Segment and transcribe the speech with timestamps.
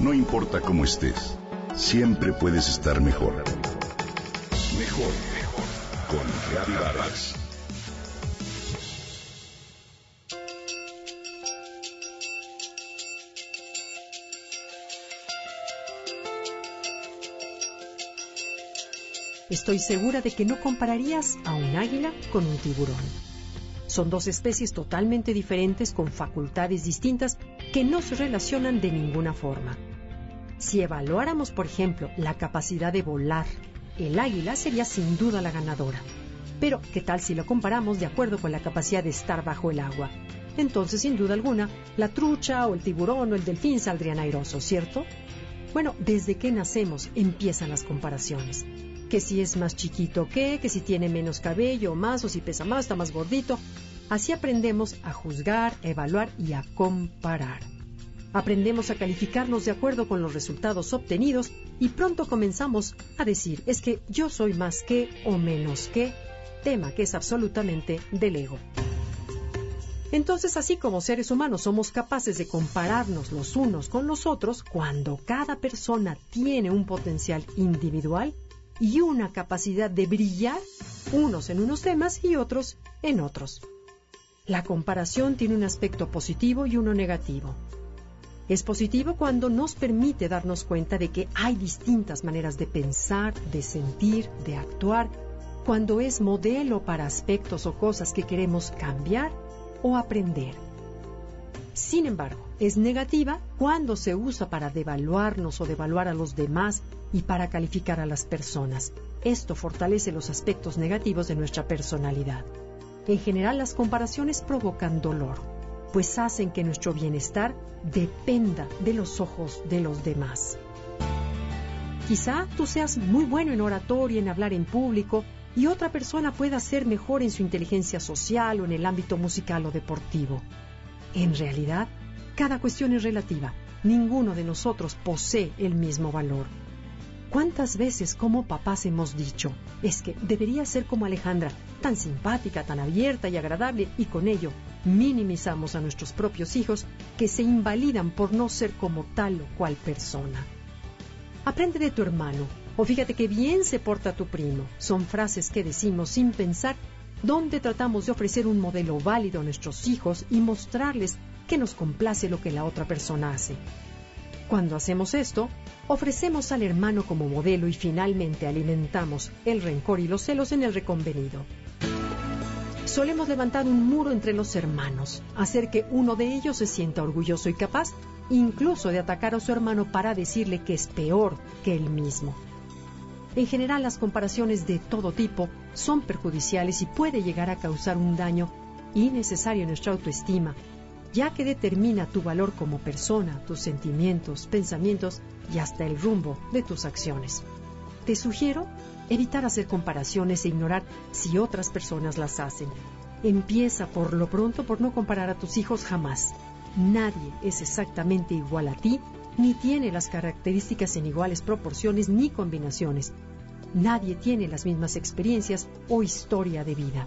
[0.00, 1.36] No importa cómo estés,
[1.76, 3.34] siempre puedes estar mejor.
[4.78, 5.64] Mejor, mejor.
[6.08, 7.34] Con Reavivadas.
[19.50, 22.96] Estoy segura de que no compararías a un águila con un tiburón.
[23.86, 27.36] Son dos especies totalmente diferentes con facultades distintas
[27.74, 29.76] que no se relacionan de ninguna forma.
[30.60, 33.46] Si evaluáramos, por ejemplo, la capacidad de volar,
[33.98, 36.00] el águila sería sin duda la ganadora.
[36.60, 39.80] Pero, ¿qué tal si lo comparamos de acuerdo con la capacidad de estar bajo el
[39.80, 40.10] agua?
[40.58, 45.06] Entonces, sin duda alguna, la trucha o el tiburón o el delfín saldrían airosos, ¿cierto?
[45.72, 48.66] Bueno, desde que nacemos empiezan las comparaciones
[49.08, 52.40] que si es más chiquito que, que si tiene menos cabello o más, o si
[52.40, 53.58] pesa más, está más gordito.
[54.08, 57.79] Así aprendemos a juzgar, evaluar y a comparar.
[58.32, 63.82] Aprendemos a calificarnos de acuerdo con los resultados obtenidos y pronto comenzamos a decir es
[63.82, 66.12] que yo soy más que o menos que,
[66.62, 68.58] tema que es absolutamente del ego.
[70.12, 75.18] Entonces, así como seres humanos somos capaces de compararnos los unos con los otros, cuando
[75.24, 78.34] cada persona tiene un potencial individual,
[78.80, 80.58] y una capacidad de brillar,
[81.12, 83.60] unos en unos temas y otros en otros.
[84.46, 87.54] La comparación tiene un aspecto positivo y uno negativo.
[88.50, 93.62] Es positivo cuando nos permite darnos cuenta de que hay distintas maneras de pensar, de
[93.62, 95.08] sentir, de actuar,
[95.64, 99.30] cuando es modelo para aspectos o cosas que queremos cambiar
[99.84, 100.56] o aprender.
[101.74, 107.22] Sin embargo, es negativa cuando se usa para devaluarnos o devaluar a los demás y
[107.22, 108.92] para calificar a las personas.
[109.22, 112.44] Esto fortalece los aspectos negativos de nuestra personalidad.
[113.06, 115.38] En general, las comparaciones provocan dolor,
[115.92, 120.58] pues hacen que nuestro bienestar dependa de los ojos de los demás.
[122.08, 125.24] Quizá tú seas muy bueno en oratoria, en hablar en público,
[125.56, 129.66] y otra persona pueda ser mejor en su inteligencia social o en el ámbito musical
[129.66, 130.42] o deportivo.
[131.14, 131.88] En realidad,
[132.36, 133.52] cada cuestión es relativa.
[133.82, 136.46] Ninguno de nosotros posee el mismo valor.
[137.30, 139.52] ¿Cuántas veces como papás hemos dicho,
[139.82, 141.50] es que debería ser como Alejandra,
[141.80, 144.50] tan simpática, tan abierta y agradable, y con ello
[144.84, 146.86] minimizamos a nuestros propios hijos
[147.18, 150.44] que se invalidan por no ser como tal o cual persona?
[151.44, 152.46] Aprende de tu hermano,
[152.76, 154.64] o fíjate que bien se porta tu primo.
[154.78, 156.76] Son frases que decimos sin pensar,
[157.22, 161.16] donde tratamos de ofrecer un modelo válido a nuestros hijos y mostrarles
[161.46, 163.56] que nos complace lo que la otra persona hace.
[164.48, 165.48] Cuando hacemos esto,
[165.86, 170.74] ofrecemos al hermano como modelo y finalmente alimentamos el rencor y los celos en el
[170.74, 171.44] reconvenido.
[172.90, 177.48] Solemos levantar un muro entre los hermanos, hacer que uno de ellos se sienta orgulloso
[177.48, 177.92] y capaz
[178.30, 182.34] incluso de atacar a su hermano para decirle que es peor que él mismo.
[183.36, 188.16] En general, las comparaciones de todo tipo son perjudiciales y puede llegar a causar un
[188.16, 188.50] daño
[188.92, 190.56] innecesario en nuestra autoestima
[191.12, 195.20] ya que determina tu valor como persona, tus sentimientos, pensamientos
[195.52, 197.42] y hasta el rumbo de tus acciones.
[198.04, 198.66] Te sugiero
[199.08, 202.68] evitar hacer comparaciones e ignorar si otras personas las hacen.
[203.22, 206.32] Empieza por lo pronto por no comparar a tus hijos jamás.
[206.76, 209.00] Nadie es exactamente igual a ti,
[209.36, 213.12] ni tiene las características en iguales proporciones ni combinaciones.
[213.74, 217.06] Nadie tiene las mismas experiencias o historia de vida.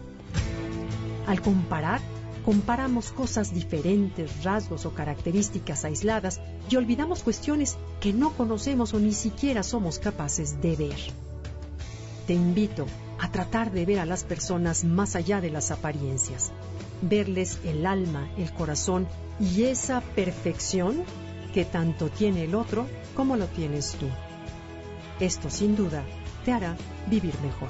[1.26, 2.02] Al comparar,
[2.44, 9.14] comparamos cosas diferentes, rasgos o características aisladas y olvidamos cuestiones que no conocemos o ni
[9.14, 10.98] siquiera somos capaces de ver.
[12.28, 12.86] Te invito
[13.20, 16.52] a tratar de ver a las personas más allá de las apariencias,
[17.02, 19.08] verles el alma, el corazón
[19.40, 21.04] y esa perfección
[21.54, 24.08] que tanto tiene el otro como lo tienes tú.
[25.20, 26.04] Esto sin duda
[26.44, 26.76] te hará
[27.08, 27.70] vivir mejor.